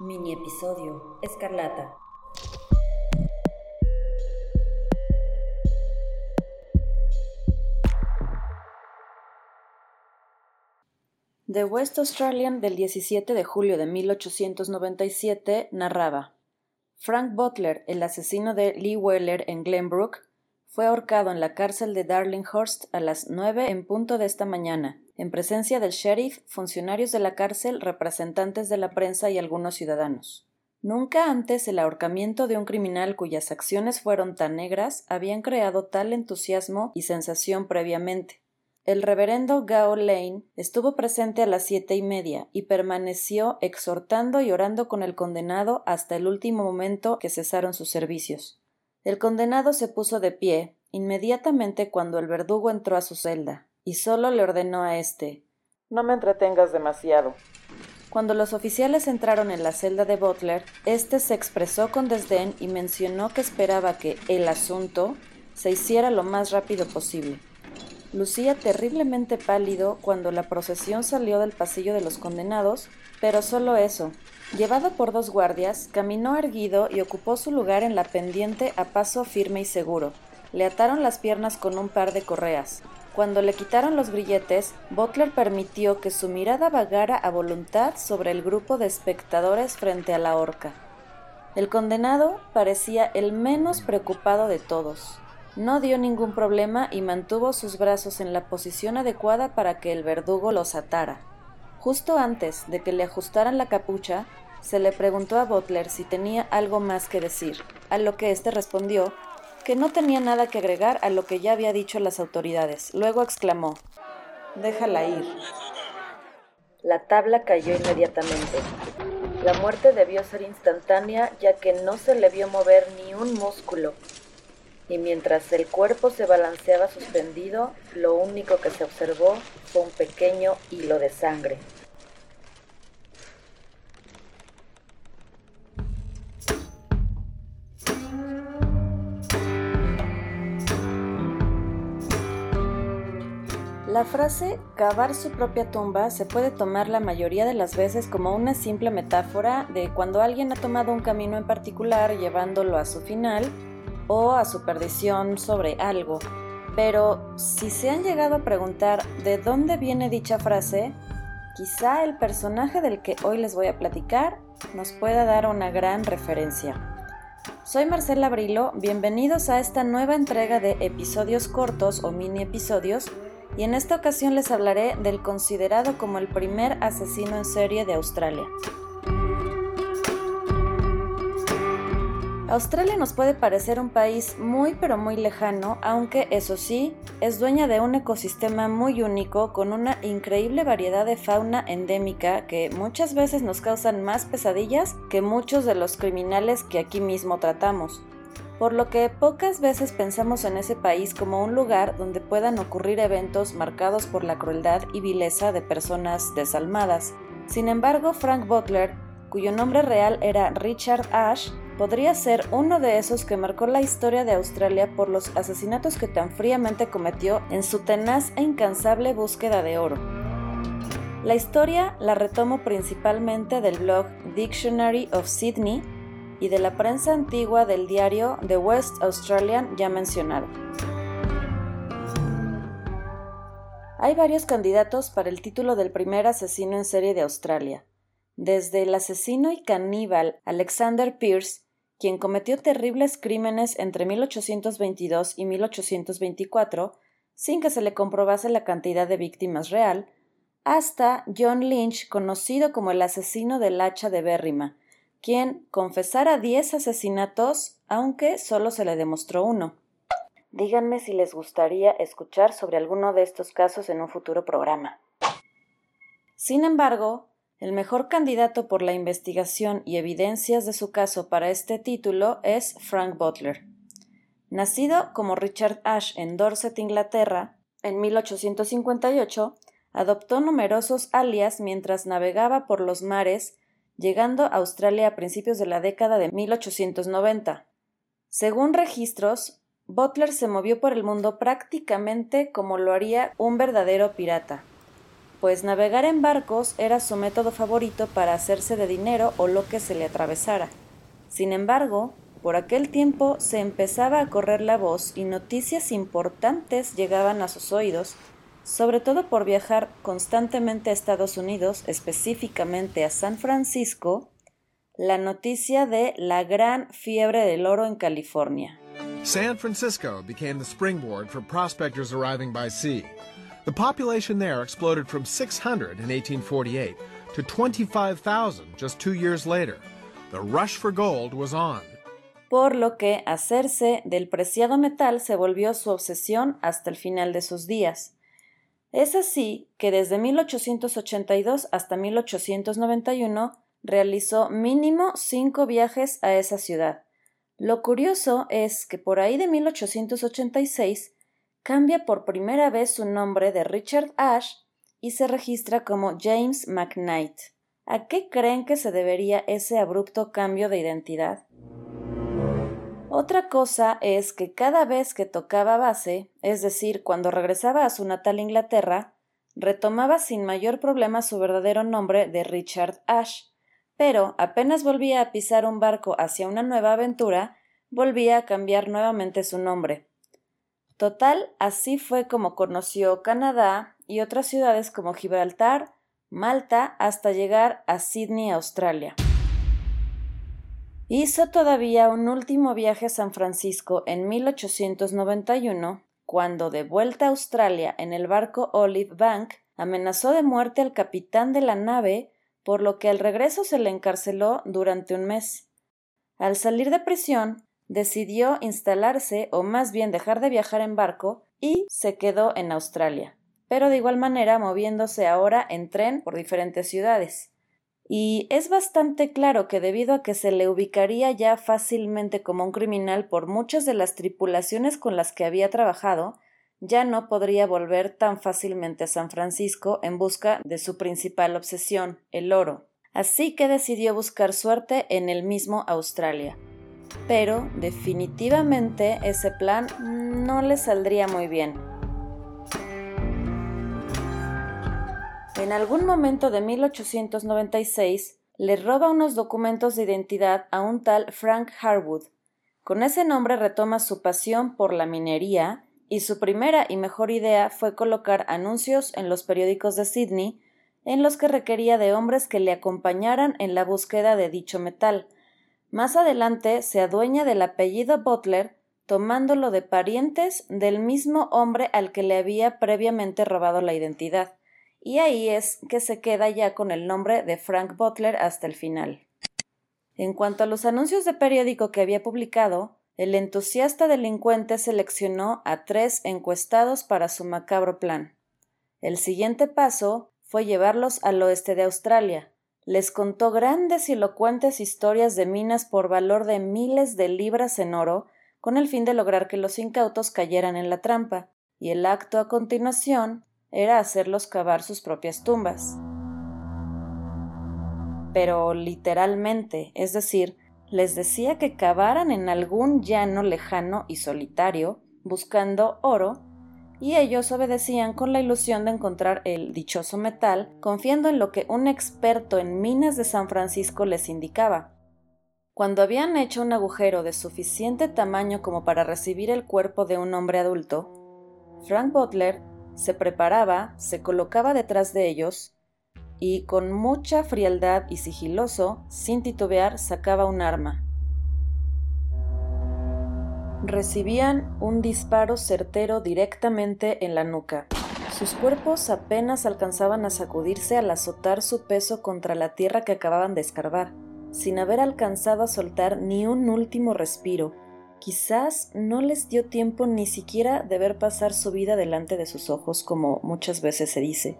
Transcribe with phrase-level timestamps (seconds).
[0.00, 1.94] Mini episodio Escarlata.
[11.46, 16.34] The West Australian del 17 de julio de 1897 narraba
[16.96, 20.22] Frank Butler, el asesino de Lee Weller en Glenbrook,
[20.66, 25.00] fue ahorcado en la cárcel de Darlinghurst a las nueve en punto de esta mañana,
[25.16, 30.46] en presencia del sheriff, funcionarios de la cárcel, representantes de la prensa y algunos ciudadanos.
[30.82, 36.12] Nunca antes el ahorcamiento de un criminal cuyas acciones fueron tan negras habían creado tal
[36.12, 38.42] entusiasmo y sensación previamente.
[38.84, 44.52] El reverendo Gao Lane estuvo presente a las siete y media y permaneció exhortando y
[44.52, 48.60] orando con el condenado hasta el último momento que cesaron sus servicios.
[49.04, 53.94] El condenado se puso de pie inmediatamente cuando el verdugo entró a su celda, y
[53.94, 55.44] solo le ordenó a éste
[55.90, 57.34] No me entretengas demasiado.
[58.10, 62.68] Cuando los oficiales entraron en la celda de Butler, éste se expresó con desdén y
[62.68, 65.16] mencionó que esperaba que el asunto
[65.54, 67.38] se hiciera lo más rápido posible.
[68.12, 72.88] Lucía terriblemente pálido cuando la procesión salió del pasillo de los condenados,
[73.20, 74.12] pero solo eso,
[74.56, 79.24] Llevado por dos guardias, caminó erguido y ocupó su lugar en la pendiente a paso
[79.24, 80.12] firme y seguro.
[80.52, 82.80] Le ataron las piernas con un par de correas.
[83.14, 88.42] Cuando le quitaron los grilletes, Butler permitió que su mirada vagara a voluntad sobre el
[88.42, 90.72] grupo de espectadores frente a la horca.
[91.54, 95.20] El condenado parecía el menos preocupado de todos.
[95.54, 100.02] No dio ningún problema y mantuvo sus brazos en la posición adecuada para que el
[100.02, 101.20] verdugo los atara.
[101.78, 104.26] Justo antes de que le ajustaran la capucha,
[104.60, 107.58] se le preguntó a Butler si tenía algo más que decir,
[107.90, 109.12] a lo que éste respondió
[109.64, 112.92] que no tenía nada que agregar a lo que ya había dicho las autoridades.
[112.94, 113.74] Luego exclamó
[114.54, 115.24] Déjala ir.
[116.82, 118.58] La tabla cayó inmediatamente.
[119.42, 123.94] La muerte debió ser instantánea ya que no se le vio mover ni un músculo.
[124.88, 129.36] Y mientras el cuerpo se balanceaba suspendido, lo único que se observó
[129.72, 131.56] fue un pequeño hilo de sangre.
[143.94, 148.34] La frase cavar su propia tumba se puede tomar la mayoría de las veces como
[148.34, 153.02] una simple metáfora de cuando alguien ha tomado un camino en particular llevándolo a su
[153.02, 153.44] final
[154.08, 156.18] o a su perdición sobre algo.
[156.74, 160.92] Pero si se han llegado a preguntar de dónde viene dicha frase,
[161.56, 164.38] quizá el personaje del que hoy les voy a platicar
[164.74, 166.74] nos pueda dar una gran referencia.
[167.62, 173.08] Soy Marcela Brilo, bienvenidos a esta nueva entrega de episodios cortos o mini episodios
[173.56, 177.94] y en esta ocasión les hablaré del considerado como el primer asesino en serie de
[177.94, 178.44] Australia.
[182.48, 187.66] Australia nos puede parecer un país muy pero muy lejano, aunque eso sí, es dueña
[187.66, 193.42] de un ecosistema muy único con una increíble variedad de fauna endémica que muchas veces
[193.42, 198.02] nos causan más pesadillas que muchos de los criminales que aquí mismo tratamos
[198.58, 203.00] por lo que pocas veces pensamos en ese país como un lugar donde puedan ocurrir
[203.00, 207.14] eventos marcados por la crueldad y vileza de personas desalmadas.
[207.46, 208.94] Sin embargo, Frank Butler,
[209.28, 214.24] cuyo nombre real era Richard Ash, podría ser uno de esos que marcó la historia
[214.24, 219.62] de Australia por los asesinatos que tan fríamente cometió en su tenaz e incansable búsqueda
[219.62, 219.96] de oro.
[221.24, 225.82] La historia la retomo principalmente del blog Dictionary of Sydney,
[226.40, 230.46] y de la prensa antigua del diario The West Australian ya mencionado.
[233.98, 237.84] Hay varios candidatos para el título del primer asesino en serie de Australia,
[238.36, 241.62] desde el asesino y caníbal Alexander Pierce,
[241.98, 246.98] quien cometió terribles crímenes entre 1822 y 1824
[247.34, 250.06] sin que se le comprobase la cantidad de víctimas real,
[250.64, 254.76] hasta John Lynch, conocido como el asesino del hacha de Berrima,
[255.24, 259.72] quien confesara 10 asesinatos, aunque solo se le demostró uno.
[260.50, 265.00] Díganme si les gustaría escuchar sobre alguno de estos casos en un futuro programa.
[266.36, 271.78] Sin embargo, el mejor candidato por la investigación y evidencias de su caso para este
[271.78, 273.64] título es Frank Butler.
[274.50, 279.54] Nacido como Richard Ash en Dorset, Inglaterra, en 1858,
[279.94, 283.56] adoptó numerosos alias mientras navegaba por los mares
[283.96, 287.66] llegando a Australia a principios de la década de 1890.
[288.28, 294.64] Según registros, Butler se movió por el mundo prácticamente como lo haría un verdadero pirata.
[295.40, 299.78] pues navegar en barcos era su método favorito para hacerse de dinero o lo que
[299.78, 300.70] se le atravesara.
[301.28, 307.42] Sin embargo, por aquel tiempo se empezaba a correr la voz y noticias importantes llegaban
[307.42, 308.16] a sus oídos,
[308.64, 314.30] sobre todo por viajar constantemente a Estados Unidos, específicamente a San Francisco,
[314.96, 318.80] la noticia de la gran fiebre del oro en California.
[319.22, 323.04] San Francisco became the springboard for prospectors arriving by sea.
[323.64, 326.96] The population there exploded from 600 in 1848
[327.34, 329.78] to 25,000 just two years later.
[330.30, 331.80] The rush for gold was on
[332.54, 337.42] por lo que hacerse del preciado metal se volvió su obsesión hasta el final de
[337.42, 338.13] sus días.
[338.94, 343.50] Es así que desde 1882 hasta 1891
[343.82, 347.02] realizó mínimo cinco viajes a esa ciudad.
[347.58, 351.12] Lo curioso es que por ahí de 1886
[351.64, 354.52] cambia por primera vez su nombre de Richard Ash
[355.00, 357.34] y se registra como James McKnight.
[357.86, 361.48] ¿A qué creen que se debería ese abrupto cambio de identidad?
[363.16, 368.04] Otra cosa es que cada vez que tocaba base, es decir, cuando regresaba a su
[368.04, 369.14] natal Inglaterra,
[369.54, 373.42] retomaba sin mayor problema su verdadero nombre de Richard Ash,
[373.96, 377.56] pero apenas volvía a pisar un barco hacia una nueva aventura,
[377.88, 380.10] volvía a cambiar nuevamente su nombre.
[380.96, 385.94] Total, así fue como conoció Canadá y otras ciudades como Gibraltar,
[386.30, 389.14] Malta, hasta llegar a Sydney, Australia.
[391.08, 397.94] Hizo todavía un último viaje a San Francisco en 1891, cuando de vuelta a Australia
[397.98, 402.32] en el barco Olive Bank, amenazó de muerte al capitán de la nave,
[402.64, 405.68] por lo que al regreso se le encarceló durante un mes.
[406.38, 411.84] Al salir de prisión, decidió instalarse o más bien dejar de viajar en barco y
[411.90, 413.36] se quedó en Australia,
[413.68, 417.53] pero de igual manera moviéndose ahora en tren por diferentes ciudades
[418.06, 422.72] y es bastante claro que debido a que se le ubicaría ya fácilmente como un
[422.72, 426.38] criminal por muchas de las tripulaciones con las que había trabajado,
[426.80, 432.20] ya no podría volver tan fácilmente a San Francisco en busca de su principal obsesión,
[432.30, 432.88] el oro.
[433.14, 436.58] Así que decidió buscar suerte en el mismo Australia.
[437.26, 439.86] Pero definitivamente ese plan
[440.46, 441.93] no le saldría muy bien.
[445.64, 451.70] En algún momento de 1896 le roba unos documentos de identidad a un tal Frank
[451.80, 452.24] Harwood.
[452.82, 457.70] Con ese nombre retoma su pasión por la minería y su primera y mejor idea
[457.70, 460.60] fue colocar anuncios en los periódicos de Sydney
[461.06, 465.28] en los que requería de hombres que le acompañaran en la búsqueda de dicho metal.
[465.90, 468.76] Más adelante se adueña del apellido Butler,
[469.06, 474.58] tomándolo de parientes del mismo hombre al que le había previamente robado la identidad
[475.04, 478.74] y ahí es que se queda ya con el nombre de Frank Butler hasta el
[478.74, 479.20] final.
[480.16, 485.84] En cuanto a los anuncios de periódico que había publicado, el entusiasta delincuente seleccionó a
[485.84, 488.34] tres encuestados para su macabro plan.
[489.02, 492.50] El siguiente paso fue llevarlos al oeste de Australia.
[492.86, 497.92] Les contó grandes y elocuentes historias de minas por valor de miles de libras en
[497.92, 498.26] oro,
[498.58, 502.38] con el fin de lograr que los incautos cayeran en la trampa, y el acto
[502.38, 505.98] a continuación era hacerlos cavar sus propias tumbas.
[508.32, 510.56] Pero literalmente, es decir,
[510.90, 516.40] les decía que cavaran en algún llano lejano y solitario, buscando oro,
[517.00, 521.66] y ellos obedecían con la ilusión de encontrar el dichoso metal, confiando en lo que
[521.68, 524.92] un experto en minas de San Francisco les indicaba.
[525.74, 530.32] Cuando habían hecho un agujero de suficiente tamaño como para recibir el cuerpo de un
[530.32, 531.10] hombre adulto,
[531.88, 532.62] Frank Butler
[532.94, 535.74] se preparaba, se colocaba detrás de ellos
[536.38, 541.02] y con mucha frialdad y sigiloso, sin titubear, sacaba un arma.
[543.84, 547.86] Recibían un disparo certero directamente en la nuca.
[548.32, 553.54] Sus cuerpos apenas alcanzaban a sacudirse al azotar su peso contra la tierra que acababan
[553.54, 554.12] de escarbar,
[554.50, 557.74] sin haber alcanzado a soltar ni un último respiro,
[558.20, 562.70] Quizás no les dio tiempo ni siquiera de ver pasar su vida delante de sus
[562.70, 564.58] ojos, como muchas veces se dice.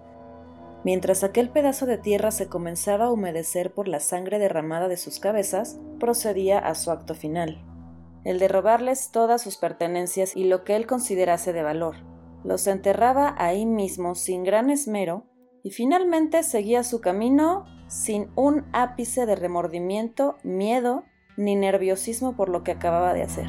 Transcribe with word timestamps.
Mientras 0.84 1.24
aquel 1.24 1.48
pedazo 1.48 1.86
de 1.86 1.96
tierra 1.96 2.30
se 2.30 2.48
comenzaba 2.48 3.06
a 3.06 3.10
humedecer 3.10 3.72
por 3.72 3.88
la 3.88 4.00
sangre 4.00 4.38
derramada 4.38 4.86
de 4.86 4.98
sus 4.98 5.18
cabezas, 5.18 5.80
procedía 5.98 6.58
a 6.58 6.74
su 6.74 6.90
acto 6.90 7.14
final, 7.14 7.64
el 8.24 8.38
de 8.38 8.48
robarles 8.48 9.10
todas 9.10 9.40
sus 9.40 9.56
pertenencias 9.56 10.36
y 10.36 10.44
lo 10.44 10.62
que 10.62 10.76
él 10.76 10.86
considerase 10.86 11.54
de 11.54 11.62
valor. 11.62 11.96
Los 12.44 12.66
enterraba 12.66 13.34
ahí 13.38 13.64
mismo 13.64 14.14
sin 14.14 14.44
gran 14.44 14.68
esmero 14.68 15.24
y 15.62 15.70
finalmente 15.70 16.42
seguía 16.42 16.84
su 16.84 17.00
camino 17.00 17.64
sin 17.88 18.28
un 18.34 18.66
ápice 18.72 19.24
de 19.24 19.36
remordimiento, 19.36 20.36
miedo 20.42 21.04
ni 21.36 21.56
nerviosismo 21.56 22.36
por 22.36 22.48
lo 22.48 22.62
que 22.62 22.72
acababa 22.72 23.12
de 23.14 23.22
hacer. 23.22 23.48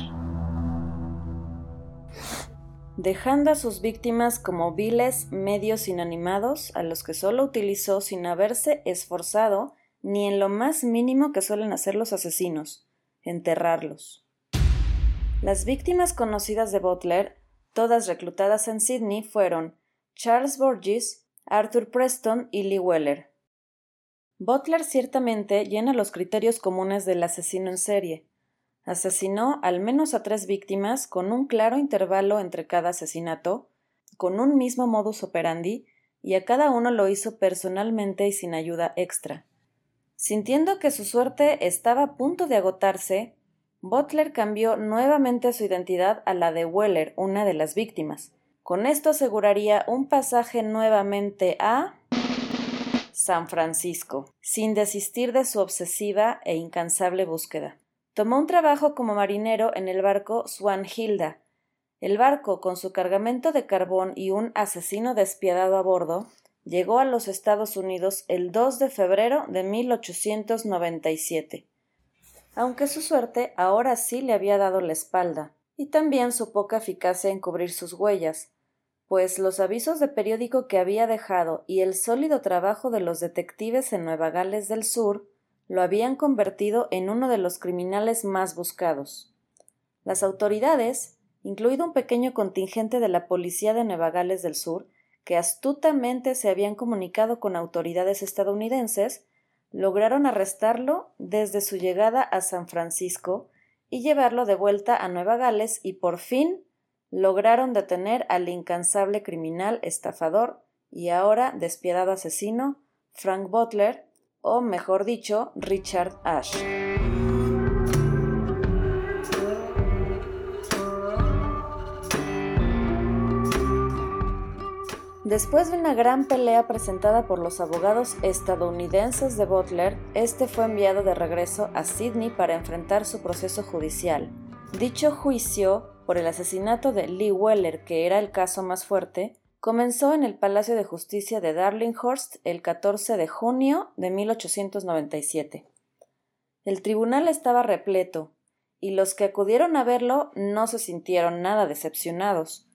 dejando 2.98 3.52
a 3.52 3.56
sus 3.56 3.82
víctimas 3.82 4.40
como 4.40 4.74
viles 4.74 5.28
medios 5.32 5.88
inanimados 5.88 6.72
a 6.76 6.84
los 6.84 7.04
que 7.04 7.14
solo 7.14 7.44
utilizó 7.44 8.02
sin 8.02 8.26
haberse 8.26 8.82
esforzado 8.86 9.76
ni 10.02 10.28
en 10.28 10.40
lo 10.40 10.50
más 10.50 10.84
mínimo 10.84 11.34
que 11.34 11.42
suelen 11.42 11.74
hacer 11.74 11.96
los 11.96 12.14
asesinos, 12.14 12.88
enterrarlos. 13.24 14.26
Las 15.42 15.66
víctimas 15.66 16.14
conocidas 16.14 16.72
de 16.72 16.80
Butler, 16.80 17.42
todas 17.74 18.08
reclutadas 18.08 18.68
en 18.68 18.80
Sydney, 18.80 19.24
fueron 19.24 19.76
Charles 20.16 20.58
Borges, 20.58 21.28
Arthur 21.46 21.90
Preston 21.90 22.48
y 22.52 22.64
Lee 22.64 22.80
Weller. 22.80 23.35
Butler 24.38 24.84
ciertamente 24.84 25.64
llena 25.66 25.94
los 25.94 26.12
criterios 26.12 26.60
comunes 26.60 27.06
del 27.06 27.24
asesino 27.24 27.70
en 27.70 27.78
serie. 27.78 28.26
Asesinó 28.84 29.62
al 29.64 29.80
menos 29.80 30.14
a 30.14 30.24
tres 30.24 30.46
víctimas 30.46 31.08
con 31.08 31.32
un 31.32 31.48
claro 31.48 31.78
intervalo 31.78 32.42
entre 32.42 32.68
cada 32.68 32.90
asesinato, 32.90 33.70
con 34.18 34.42
un 34.42 34.58
mismo 34.58 34.88
modus 34.88 35.24
operandi, 35.24 35.86
y 36.22 36.34
a 36.34 36.44
cada 36.44 36.70
uno 36.70 36.92
lo 36.92 37.08
hizo 37.08 37.40
personalmente 37.40 38.28
y 38.28 38.34
sin 38.34 38.54
ayuda 38.54 38.92
extra. 38.98 39.46
Sintiendo 40.18 40.80
que 40.80 40.92
su 40.92 41.06
suerte 41.06 41.66
estaba 41.66 42.04
a 42.04 42.18
punto 42.18 42.48
de 42.48 42.58
agotarse, 42.58 43.36
Butler 43.80 44.34
cambió 44.34 44.76
nuevamente 44.76 45.54
su 45.54 45.64
identidad 45.64 46.24
a 46.26 46.34
la 46.34 46.52
de 46.52 46.66
Weller, 46.66 47.14
una 47.16 47.46
de 47.46 47.54
las 47.54 47.74
víctimas. 47.74 48.34
Con 48.64 48.86
esto 48.86 49.12
aseguraría 49.12 49.86
un 49.88 50.10
pasaje 50.10 50.64
nuevamente 50.64 51.56
a 51.60 52.00
San 53.26 53.48
Francisco, 53.48 54.32
sin 54.40 54.76
desistir 54.76 55.34
de 55.34 55.46
su 55.46 55.60
obsesiva 55.60 56.40
e 56.46 56.56
incansable 56.56 57.26
búsqueda. 57.26 57.80
Tomó 58.14 58.38
un 58.38 58.46
trabajo 58.46 58.94
como 58.94 59.16
marinero 59.16 59.76
en 59.76 59.88
el 59.88 60.04
barco 60.04 60.48
Swanhilda. 60.48 61.40
El 62.02 62.20
barco, 62.20 62.62
con 62.62 62.78
su 62.78 62.94
cargamento 62.94 63.52
de 63.52 63.66
carbón 63.66 64.14
y 64.16 64.30
un 64.30 64.52
asesino 64.54 65.16
despiadado 65.16 65.76
a 65.76 65.82
bordo, 65.82 66.28
llegó 66.66 67.00
a 67.00 67.06
los 67.06 67.28
Estados 67.28 67.78
Unidos 67.78 68.26
el 68.28 68.52
2 68.52 68.78
de 68.78 68.92
febrero 68.92 69.46
de 69.48 69.64
1897. 69.64 71.66
Aunque 72.54 72.86
su 72.86 73.02
suerte 73.02 73.56
ahora 73.58 73.96
sí 73.96 74.22
le 74.22 74.34
había 74.34 74.60
dado 74.60 74.82
la 74.82 74.94
espalda, 74.94 75.52
y 75.78 75.88
también 75.88 76.32
su 76.32 76.52
poca 76.52 76.78
eficacia 76.78 77.32
en 77.32 77.40
cubrir 77.40 77.72
sus 77.72 77.94
huellas, 77.94 78.52
pues 79.08 79.38
los 79.38 79.60
avisos 79.60 80.00
de 80.00 80.08
periódico 80.08 80.68
que 80.68 80.80
había 80.80 81.08
dejado 81.08 81.64
y 81.68 81.82
el 81.82 81.94
sólido 81.94 82.42
trabajo 82.42 82.90
de 82.90 83.00
los 83.00 83.20
detectives 83.20 83.94
en 83.94 84.04
Nueva 84.04 84.32
Gales 84.32 84.68
del 84.68 84.84
Sur 84.84 85.28
lo 85.68 85.82
habían 85.82 86.16
convertido 86.16 86.88
en 86.92 87.10
uno 87.10 87.28
de 87.30 87.38
los 87.38 87.60
criminales 87.60 88.24
más 88.26 88.56
buscados. 88.56 89.34
Las 90.04 90.24
autoridades, 90.24 91.18
incluido 91.44 91.86
un 91.86 91.94
pequeño 91.94 92.34
contingente 92.34 93.00
de 93.00 93.08
la 93.08 93.28
policía 93.28 93.74
de 93.74 93.84
Nueva 93.84 94.12
Gales 94.12 94.42
del 94.42 94.56
Sur, 94.56 94.88
que 95.24 95.38
astutamente 95.38 96.36
se 96.36 96.50
habían 96.50 96.76
comunicado 96.76 97.40
con 97.40 97.56
autoridades 97.56 98.22
estadounidenses, 98.22 99.26
lograron 99.72 100.26
arrestarlo 100.26 101.10
desde 101.18 101.62
su 101.62 101.78
llegada 101.78 102.22
a 102.22 102.42
San 102.42 102.68
Francisco 102.68 103.50
y 103.90 104.02
llevarlo 104.02 104.46
de 104.46 104.56
vuelta 104.56 104.96
a 104.96 105.08
Nueva 105.10 105.38
Gales 105.38 105.80
y 105.84 105.94
por 105.94 106.20
fin 106.20 106.64
lograron 107.16 107.72
detener 107.72 108.26
al 108.28 108.50
incansable 108.50 109.24
criminal 109.24 109.80
estafador 109.84 110.62
y 110.92 111.10
ahora 111.10 111.54
despiadado 111.58 112.12
asesino 112.12 112.84
Frank 113.14 113.50
Butler, 113.50 114.06
o 114.42 114.60
mejor 114.60 115.06
dicho, 115.06 115.54
Richard 115.56 116.20
Ash. 116.26 116.58
Después 125.24 125.72
de 125.72 125.80
una 125.80 125.94
gran 125.94 126.28
pelea 126.28 126.68
presentada 126.68 127.28
por 127.28 127.40
los 127.40 127.62
abogados 127.62 128.18
estadounidenses 128.24 129.38
de 129.38 129.46
Butler, 129.46 129.98
este 130.16 130.48
fue 130.48 130.66
enviado 130.66 131.02
de 131.02 131.16
regreso 131.16 131.70
a 131.74 131.86
Sydney 131.86 132.30
para 132.30 132.56
enfrentar 132.56 133.06
su 133.06 133.22
proceso 133.24 133.64
judicial. 133.64 134.30
Dicho 134.80 135.12
juicio 135.12 135.94
por 136.06 136.18
el 136.18 136.28
asesinato 136.28 136.92
de 136.92 137.08
Lee 137.08 137.32
Weller, 137.32 137.86
que 137.86 138.06
era 138.06 138.20
el 138.20 138.32
caso 138.32 138.62
más 138.62 138.86
fuerte, 138.86 139.40
comenzó 139.62 140.14
en 140.14 140.26
el 140.26 140.38
Palacio 140.38 140.76
de 140.76 140.84
Justicia 140.84 141.40
de 141.40 141.54
Darlinghurst 141.54 142.38
el 142.44 142.62
14 142.62 143.16
de 143.16 143.26
junio 143.26 143.94
de 143.96 144.10
1897. 144.10 145.66
El 146.66 146.82
tribunal 146.82 147.30
estaba 147.30 147.64
repleto, 147.64 148.34
y 148.82 148.92
los 148.92 149.16
que 149.16 149.24
acudieron 149.24 149.78
a 149.78 149.86
verlo 149.86 150.32
no 150.36 150.68
se 150.68 150.78
sintieron 150.78 151.42
nada 151.42 151.68
decepcionados. 151.68 152.68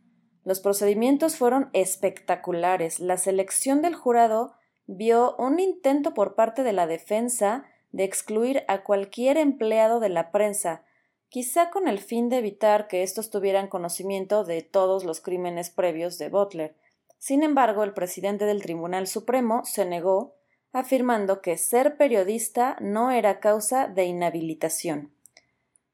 Los 0.43 0.61
procedimientos 0.61 1.37
fueron 1.37 1.69
espectaculares. 1.75 2.99
La 3.01 3.19
selección 3.19 3.83
del 3.83 3.95
jurado 3.95 4.55
vio 4.87 5.37
un 5.37 5.61
intento 5.61 6.15
por 6.15 6.35
parte 6.35 6.63
de 6.63 6.73
la 6.73 6.87
defensa 6.87 7.67
de 7.93 8.05
excluir 8.05 8.65
a 8.69 8.85
cualquier 8.85 9.37
empleado 9.37 10.01
de 10.01 10.09
la 10.09 10.31
prensa, 10.31 10.83
quizá 11.31 11.71
con 11.71 11.87
el 11.87 12.01
fin 12.01 12.29
de 12.29 12.39
evitar 12.39 12.89
que 12.89 13.05
estos 13.05 13.31
tuvieran 13.31 13.69
conocimiento 13.69 14.45
de 14.45 14.63
todos 14.63 15.05
los 15.05 15.21
crímenes 15.21 15.71
previos 15.71 16.19
de 16.19 16.29
Butler. 16.29 16.75
Sin 17.19 17.45
embargo, 17.45 17.85
el 17.85 17.95
presidente 17.95 18.45
del 18.45 18.63
Tribunal 18.63 19.07
Supremo 19.07 19.65
se 19.65 19.87
negó, 19.87 20.35
afirmando 20.73 21.41
que 21.41 21.57
ser 21.57 21.97
periodista 21.97 22.77
no 22.81 23.13
era 23.13 23.39
causa 23.39 23.87
de 23.87 24.07
inhabilitación. 24.07 25.13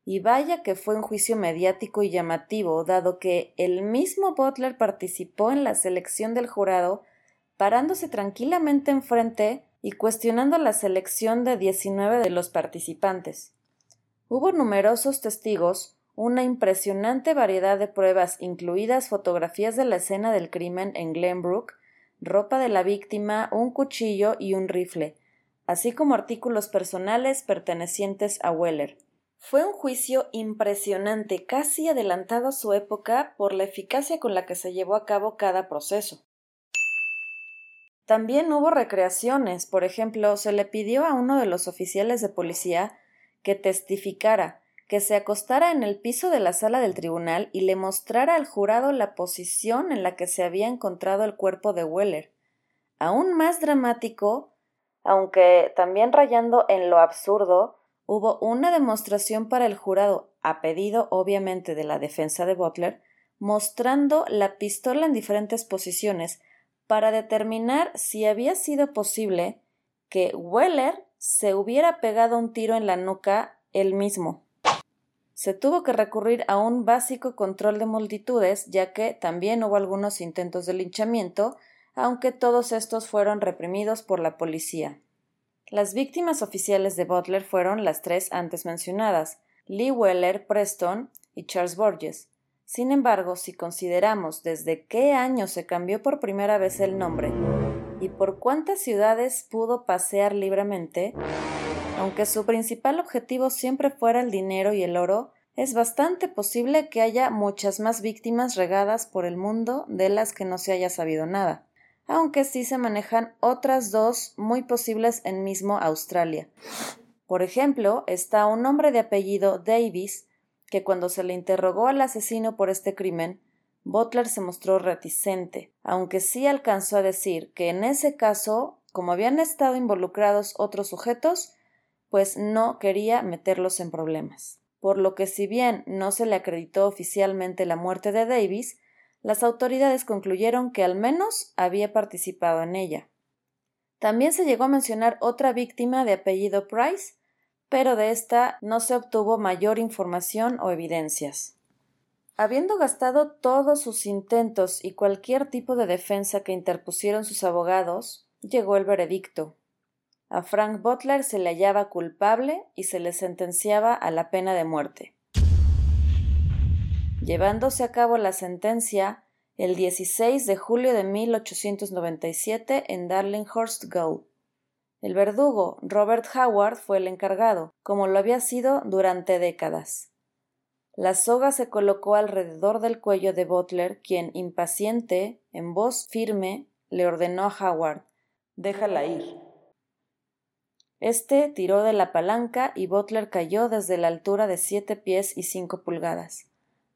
Y 0.07 0.21
vaya 0.21 0.63
que 0.63 0.75
fue 0.75 0.97
un 0.97 1.03
juicio 1.03 1.37
mediático 1.37 2.03
y 2.03 2.11
llamativo, 2.11 2.85
dado 2.85 3.19
que 3.19 3.53
el 3.59 3.83
mismo 3.83 4.35
Butler 4.35 4.79
participó 4.79 5.51
en 5.51 5.65
la 5.65 5.75
selección 5.75 6.33
del 6.33 6.47
jurado, 6.47 7.03
parándose 7.59 8.09
tranquilamente 8.09 8.91
enfrente 8.91 9.65
y 9.83 9.93
cuestionando 9.93 10.57
la 10.59 10.73
selección 10.73 11.45
de 11.45 11.59
19 11.59 12.21
de 12.21 12.31
los 12.31 12.49
participantes. 12.49 13.56
Hubo 14.29 14.51
numerosos 14.51 15.21
testigos, 15.21 15.97
una 16.17 16.43
impresionante 16.43 17.33
variedad 17.33 17.79
de 17.79 17.87
pruebas, 17.87 18.39
incluidas 18.41 19.09
fotografías 19.09 19.77
de 19.77 19.85
la 19.85 19.97
escena 19.97 20.33
del 20.33 20.51
crimen 20.51 20.91
en 20.97 21.13
Glenbrook, 21.13 21.75
ropa 22.21 22.59
de 22.59 22.69
la 22.69 22.83
víctima, 22.83 23.49
un 23.53 23.71
cuchillo 23.71 24.35
y 24.41 24.55
un 24.55 24.67
rifle, 24.67 25.15
así 25.69 25.93
como 25.93 26.17
artículos 26.17 26.67
personales 26.69 27.43
pertenecientes 27.43 28.41
a 28.43 28.51
Weller. 28.51 28.99
Fue 29.39 29.65
un 29.65 29.73
juicio 29.73 30.27
impresionante, 30.33 31.47
casi 31.47 31.87
adelantado 31.87 32.49
a 32.49 32.53
su 32.53 32.73
época 32.73 33.35
por 33.37 33.53
la 33.53 33.63
eficacia 33.63 34.19
con 34.19 34.35
la 34.35 34.45
que 34.45 34.57
se 34.57 34.73
llevó 34.73 34.97
a 34.97 35.07
cabo 35.07 35.37
cada 35.37 35.69
proceso. 35.69 36.25
También 38.07 38.53
hubo 38.53 38.71
recreaciones, 38.71 39.67
por 39.67 39.85
ejemplo, 39.85 40.37
se 40.37 40.51
le 40.51 40.65
pidió 40.65 41.05
a 41.05 41.13
uno 41.13 41.39
de 41.39 41.47
los 41.47 41.69
oficiales 41.69 42.21
de 42.21 42.29
policía 42.29 42.99
que 43.47 43.55
testificara, 43.55 44.61
que 44.89 44.99
se 44.99 45.15
acostara 45.15 45.71
en 45.71 45.85
el 45.85 46.01
piso 46.01 46.31
de 46.31 46.41
la 46.41 46.53
sala 46.53 46.81
del 46.81 46.95
tribunal 46.95 47.49
y 47.53 47.61
le 47.61 47.77
mostrara 47.77 48.35
al 48.35 48.45
jurado 48.45 48.91
la 48.91 49.15
posición 49.15 49.93
en 49.93 50.03
la 50.03 50.17
que 50.17 50.27
se 50.27 50.43
había 50.43 50.67
encontrado 50.67 51.23
el 51.23 51.37
cuerpo 51.37 51.73
de 51.73 51.85
Weller. 51.85 52.33
Aún 52.99 53.35
más 53.35 53.61
dramático, 53.61 54.53
aunque 55.05 55.73
también 55.77 56.13
rayando 56.13 56.65
en 56.69 56.91
lo 56.91 56.99
absurdo, 56.99 57.79
hubo 58.05 58.41
una 58.41 58.73
demostración 58.73 59.49
para 59.49 59.67
el 59.67 59.77
jurado, 59.77 60.33
a 60.43 60.61
pedido 60.61 61.07
obviamente 61.13 61.77
de 61.77 61.85
la 61.85 62.01
defensa 62.01 62.47
de 62.47 62.57
Butler, 62.57 63.01
mostrando 63.39 64.25
la 64.27 64.59
pistola 64.59 65.07
en 65.07 65.13
diferentes 65.13 65.65
posiciones 65.65 66.43
para 66.89 67.13
determinar 67.13 67.93
si 67.95 68.25
había 68.25 68.57
sido 68.57 68.93
posible 68.93 69.61
que 70.09 70.33
Weller 70.35 71.07
se 71.27 71.57
hubiera 71.57 72.01
pegado 72.01 72.39
un 72.39 72.53
tiro 72.53 72.77
en 72.77 72.87
la 72.87 72.95
nuca 72.97 73.59
él 73.73 73.95
mismo. 73.95 74.45
Se 75.35 75.55
tuvo 75.55 75.83
que 75.83 75.93
recurrir 75.93 76.45
a 76.47 76.57
un 76.57 76.85
básico 76.85 77.35
control 77.35 77.81
de 77.81 77.85
multitudes, 77.85 78.67
ya 78.67 78.93
que 78.93 79.13
también 79.13 79.65
hubo 79.65 79.75
algunos 79.75 80.21
intentos 80.21 80.67
de 80.67 80.75
linchamiento, 80.75 81.57
aunque 81.97 82.31
todos 82.31 82.71
estos 82.71 83.09
fueron 83.09 83.41
reprimidos 83.41 84.03
por 84.03 84.21
la 84.21 84.39
policía. 84.39 85.01
Las 85.69 85.95
víctimas 85.95 86.43
oficiales 86.43 86.95
de 86.95 87.07
Butler 87.07 87.43
fueron 87.43 87.85
las 87.85 88.03
tres 88.03 88.33
antes 88.33 88.65
mencionadas, 88.65 89.41
Lee 89.67 89.91
Weller 89.91 90.47
Preston 90.47 91.11
y 91.35 91.45
Charles 91.47 91.75
Borges. 91.75 92.29
Sin 92.67 92.93
embargo, 92.93 93.35
si 93.35 93.53
consideramos 93.53 94.45
desde 94.45 94.87
qué 94.87 95.13
año 95.13 95.49
se 95.49 95.67
cambió 95.67 96.05
por 96.05 96.21
primera 96.21 96.57
vez 96.57 96.79
el 96.79 96.97
nombre 96.97 97.33
y 98.01 98.09
por 98.09 98.39
cuántas 98.39 98.81
ciudades 98.81 99.47
pudo 99.51 99.85
pasear 99.85 100.35
libremente, 100.35 101.15
aunque 101.99 102.27
su 102.27 102.45
principal 102.45 103.01
objetivo 103.01 103.51
siempre 103.51 103.91
fuera 103.91 104.21
el 104.21 104.31
dinero 104.31 104.73
y 104.73 104.83
el 104.83 104.97
oro, 104.97 105.33
es 105.57 105.73
bastante 105.73 106.29
posible 106.29 106.89
que 106.89 107.01
haya 107.01 107.31
muchas 107.31 107.81
más 107.81 108.03
víctimas 108.03 108.57
regadas 108.57 109.07
por 109.07 109.25
el 109.25 109.37
mundo 109.37 109.87
de 109.89 110.09
las 110.09 110.33
que 110.33 110.45
no 110.45 110.59
se 110.59 110.73
haya 110.73 110.91
sabido 110.91 111.27
nada 111.27 111.67
aunque 112.07 112.45
sí 112.45 112.65
se 112.65 112.79
manejan 112.79 113.35
otras 113.41 113.91
dos 113.91 114.35
muy 114.37 114.63
posibles 114.63 115.23
en 115.25 115.45
mismo 115.45 115.79
Australia. 115.79 116.49
Por 117.27 117.43
ejemplo, 117.43 118.05
está 118.07 118.47
un 118.47 118.65
hombre 118.67 118.93
de 118.93 119.01
apellido 119.01 119.59
Davis, 119.59 120.27
que 120.71 120.85
cuando 120.85 121.09
se 121.09 121.25
le 121.25 121.35
interrogó 121.35 121.89
al 121.89 122.01
asesino 122.01 122.57
por 122.57 122.71
este 122.71 122.95
crimen, 122.95 123.41
Butler 123.89 124.29
se 124.29 124.41
mostró 124.41 124.81
reticente, 124.81 125.73
aunque 125.85 126.19
sí 126.19 126.49
alcanzó 126.49 126.97
a 126.97 127.03
decir 127.03 127.53
que 127.53 127.69
en 127.69 127.85
ese 127.85 128.17
caso, 128.17 128.81
como 128.91 129.13
habían 129.13 129.39
estado 129.39 129.77
involucrados 129.77 130.55
otros 130.59 130.89
sujetos, 130.89 131.53
pues 132.09 132.37
no 132.37 132.81
quería 132.81 133.23
meterlos 133.23 133.79
en 133.79 133.93
problemas. 133.93 134.61
Por 134.81 134.99
lo 134.99 135.15
que 135.15 135.29
si 135.29 135.47
bien 135.47 135.85
no 135.87 136.11
se 136.11 136.27
le 136.27 136.35
acreditó 136.35 136.89
oficialmente 136.89 137.65
la 137.65 137.77
muerte 137.77 138.11
de 138.11 138.27
Davis, 138.27 138.77
las 139.23 139.45
autoridades 139.45 140.05
concluyeron 140.05 140.73
que 140.73 140.83
al 140.83 140.97
menos 140.97 141.53
había 141.57 141.93
participado 141.93 142.65
en 142.65 142.75
ella. 142.75 143.09
También 144.01 144.33
se 144.33 144.45
llegó 144.45 144.65
a 144.65 144.69
mencionar 144.69 145.17
otra 145.21 145.53
víctima 145.53 146.05
de 146.05 146.15
apellido 146.15 146.67
Price, 146.67 147.15
pero 147.69 147.95
de 147.95 148.11
esta 148.11 148.59
no 148.63 148.81
se 148.81 148.97
obtuvo 148.97 149.39
mayor 149.39 149.79
información 149.79 150.59
o 150.61 150.73
evidencias. 150.73 151.56
Habiendo 152.39 152.77
gastado 152.77 153.31
todos 153.31 153.81
sus 153.81 154.05
intentos 154.05 154.85
y 154.85 154.93
cualquier 154.93 155.49
tipo 155.49 155.75
de 155.75 155.87
defensa 155.87 156.41
que 156.41 156.53
interpusieron 156.53 157.25
sus 157.25 157.43
abogados, 157.45 158.29
llegó 158.43 158.77
el 158.77 158.85
veredicto. 158.85 159.57
A 160.29 160.43
Frank 160.43 160.83
Butler 160.83 161.25
se 161.25 161.39
le 161.39 161.49
hallaba 161.49 161.89
culpable 161.89 162.63
y 162.75 162.85
se 162.85 163.01
le 163.01 163.15
sentenciaba 163.15 163.95
a 163.95 164.11
la 164.11 164.31
pena 164.31 164.53
de 164.53 164.65
muerte. 164.65 165.15
Llevándose 167.23 167.85
a 167.85 167.91
cabo 167.91 168.19
la 168.19 168.33
sentencia 168.33 169.25
el 169.57 169.75
16 169.75 170.45
de 170.45 170.57
julio 170.57 170.93
de 170.93 171.05
1897 171.05 172.93
en 172.93 173.09
Darlinghurst 173.09 173.85
Gaol. 173.85 174.27
El 175.01 175.15
verdugo 175.15 175.79
Robert 175.81 176.27
Howard 176.35 176.77
fue 176.77 176.99
el 176.99 177.09
encargado, 177.09 177.73
como 177.83 178.07
lo 178.07 178.19
había 178.19 178.41
sido 178.41 178.83
durante 178.85 179.39
décadas. 179.39 180.11
La 180.97 181.15
soga 181.15 181.53
se 181.53 181.69
colocó 181.69 182.15
alrededor 182.15 182.81
del 182.81 183.01
cuello 183.01 183.35
de 183.35 183.45
Butler, 183.45 184.01
quien, 184.03 184.31
impaciente, 184.33 185.41
en 185.53 185.75
voz 185.75 186.09
firme, 186.09 186.67
le 186.89 187.07
ordenó 187.07 187.45
a 187.45 187.55
Howard 187.71 188.03
Déjala 188.57 189.05
ir. 189.05 189.23
Este 190.99 191.51
tiró 191.51 191.83
de 191.83 191.93
la 191.93 192.11
palanca 192.11 192.73
y 192.75 192.87
Butler 192.87 193.29
cayó 193.29 193.69
desde 193.69 193.99
la 193.99 194.09
altura 194.09 194.47
de 194.47 194.57
siete 194.57 194.97
pies 194.97 195.37
y 195.37 195.43
cinco 195.43 195.83
pulgadas, 195.83 196.47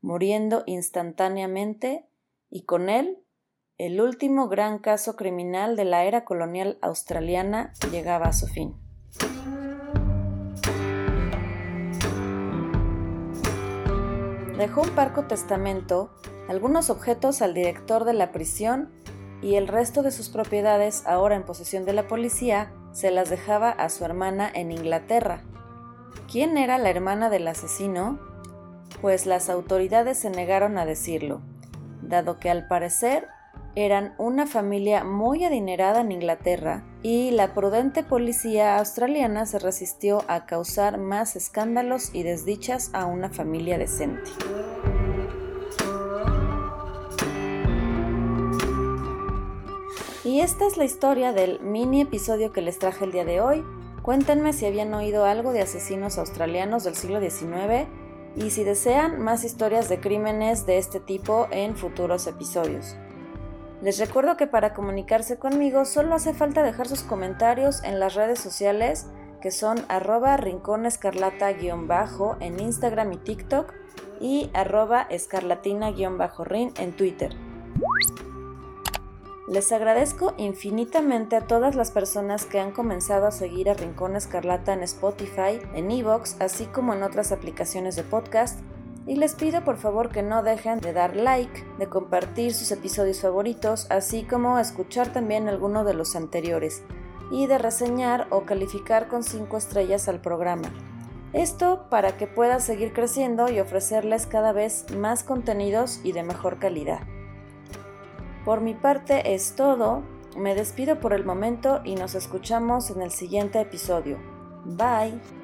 muriendo 0.00 0.62
instantáneamente, 0.64 2.06
y 2.48 2.62
con 2.62 2.88
él 2.88 3.18
el 3.76 4.00
último 4.00 4.48
gran 4.48 4.78
caso 4.78 5.16
criminal 5.16 5.76
de 5.76 5.84
la 5.84 6.04
era 6.04 6.24
colonial 6.24 6.78
australiana 6.80 7.74
llegaba 7.90 8.26
a 8.28 8.32
su 8.32 8.46
fin. 8.46 8.74
Dejó 14.60 14.82
un 14.82 14.90
parco 14.90 15.22
testamento, 15.22 16.10
algunos 16.46 16.90
objetos 16.90 17.40
al 17.40 17.54
director 17.54 18.04
de 18.04 18.12
la 18.12 18.30
prisión 18.30 18.90
y 19.40 19.54
el 19.54 19.66
resto 19.66 20.02
de 20.02 20.10
sus 20.10 20.28
propiedades, 20.28 21.02
ahora 21.06 21.34
en 21.34 21.44
posesión 21.44 21.86
de 21.86 21.94
la 21.94 22.06
policía, 22.06 22.70
se 22.92 23.10
las 23.10 23.30
dejaba 23.30 23.70
a 23.70 23.88
su 23.88 24.04
hermana 24.04 24.50
en 24.52 24.70
Inglaterra. 24.70 25.44
¿Quién 26.30 26.58
era 26.58 26.76
la 26.76 26.90
hermana 26.90 27.30
del 27.30 27.48
asesino? 27.48 28.18
Pues 29.00 29.24
las 29.24 29.48
autoridades 29.48 30.18
se 30.18 30.28
negaron 30.28 30.76
a 30.76 30.84
decirlo, 30.84 31.40
dado 32.02 32.38
que 32.38 32.50
al 32.50 32.68
parecer 32.68 33.28
eran 33.74 34.14
una 34.18 34.46
familia 34.46 35.04
muy 35.04 35.44
adinerada 35.44 36.00
en 36.00 36.12
Inglaterra 36.12 36.84
y 37.02 37.30
la 37.30 37.54
prudente 37.54 38.02
policía 38.02 38.78
australiana 38.78 39.46
se 39.46 39.58
resistió 39.58 40.24
a 40.28 40.46
causar 40.46 40.98
más 40.98 41.36
escándalos 41.36 42.10
y 42.12 42.22
desdichas 42.22 42.90
a 42.92 43.06
una 43.06 43.30
familia 43.30 43.78
decente. 43.78 44.30
Y 50.24 50.40
esta 50.40 50.66
es 50.66 50.76
la 50.76 50.84
historia 50.84 51.32
del 51.32 51.60
mini 51.60 52.02
episodio 52.02 52.52
que 52.52 52.62
les 52.62 52.78
traje 52.78 53.04
el 53.04 53.12
día 53.12 53.24
de 53.24 53.40
hoy. 53.40 53.64
Cuéntenme 54.02 54.52
si 54.52 54.66
habían 54.66 54.94
oído 54.94 55.24
algo 55.24 55.52
de 55.52 55.62
asesinos 55.62 56.18
australianos 56.18 56.84
del 56.84 56.94
siglo 56.94 57.20
XIX 57.20 57.88
y 58.36 58.50
si 58.50 58.64
desean 58.64 59.20
más 59.20 59.44
historias 59.44 59.88
de 59.88 60.00
crímenes 60.00 60.66
de 60.66 60.78
este 60.78 61.00
tipo 61.00 61.48
en 61.50 61.76
futuros 61.76 62.26
episodios. 62.26 62.96
Les 63.82 63.98
recuerdo 63.98 64.36
que 64.36 64.46
para 64.46 64.74
comunicarse 64.74 65.38
conmigo 65.38 65.84
solo 65.84 66.14
hace 66.14 66.34
falta 66.34 66.62
dejar 66.62 66.86
sus 66.86 67.02
comentarios 67.02 67.82
en 67.82 67.98
las 67.98 68.14
redes 68.14 68.38
sociales 68.38 69.06
que 69.40 69.50
son 69.50 69.84
arroba 69.88 70.36
rinconescarlata-bajo 70.36 72.36
en 72.40 72.60
Instagram 72.60 73.14
y 73.14 73.16
TikTok 73.16 73.72
y 74.20 74.50
arroba 74.52 75.06
escarlatina-rin 75.08 76.74
en 76.78 76.92
Twitter. 76.92 77.34
Les 79.48 79.72
agradezco 79.72 80.34
infinitamente 80.36 81.34
a 81.34 81.46
todas 81.46 81.74
las 81.74 81.90
personas 81.90 82.44
que 82.44 82.60
han 82.60 82.70
comenzado 82.70 83.26
a 83.26 83.32
seguir 83.32 83.68
a 83.68 83.74
Rincón 83.74 84.14
Escarlata 84.14 84.74
en 84.74 84.84
Spotify, 84.84 85.60
en 85.74 85.90
Evox, 85.90 86.36
así 86.40 86.66
como 86.66 86.94
en 86.94 87.02
otras 87.02 87.32
aplicaciones 87.32 87.96
de 87.96 88.04
podcast 88.04 88.60
y 89.06 89.16
les 89.16 89.34
pido 89.34 89.64
por 89.64 89.76
favor 89.76 90.10
que 90.10 90.22
no 90.22 90.42
dejen 90.42 90.78
de 90.80 90.92
dar 90.92 91.16
like, 91.16 91.64
de 91.78 91.88
compartir 91.88 92.54
sus 92.54 92.70
episodios 92.70 93.20
favoritos, 93.20 93.86
así 93.90 94.24
como 94.24 94.58
escuchar 94.58 95.12
también 95.12 95.48
alguno 95.48 95.84
de 95.84 95.94
los 95.94 96.16
anteriores 96.16 96.82
y 97.30 97.46
de 97.46 97.58
reseñar 97.58 98.26
o 98.30 98.42
calificar 98.42 99.08
con 99.08 99.22
5 99.22 99.56
estrellas 99.56 100.08
al 100.08 100.20
programa. 100.20 100.70
Esto 101.32 101.86
para 101.90 102.16
que 102.16 102.26
pueda 102.26 102.58
seguir 102.58 102.92
creciendo 102.92 103.48
y 103.48 103.60
ofrecerles 103.60 104.26
cada 104.26 104.52
vez 104.52 104.86
más 104.96 105.22
contenidos 105.22 106.00
y 106.02 106.12
de 106.12 106.24
mejor 106.24 106.58
calidad. 106.58 107.00
Por 108.44 108.60
mi 108.60 108.74
parte 108.74 109.34
es 109.34 109.54
todo, 109.54 110.02
me 110.36 110.54
despido 110.54 110.98
por 110.98 111.12
el 111.12 111.24
momento 111.24 111.82
y 111.84 111.94
nos 111.94 112.14
escuchamos 112.14 112.90
en 112.90 113.02
el 113.02 113.12
siguiente 113.12 113.60
episodio. 113.60 114.18
Bye. 114.64 115.39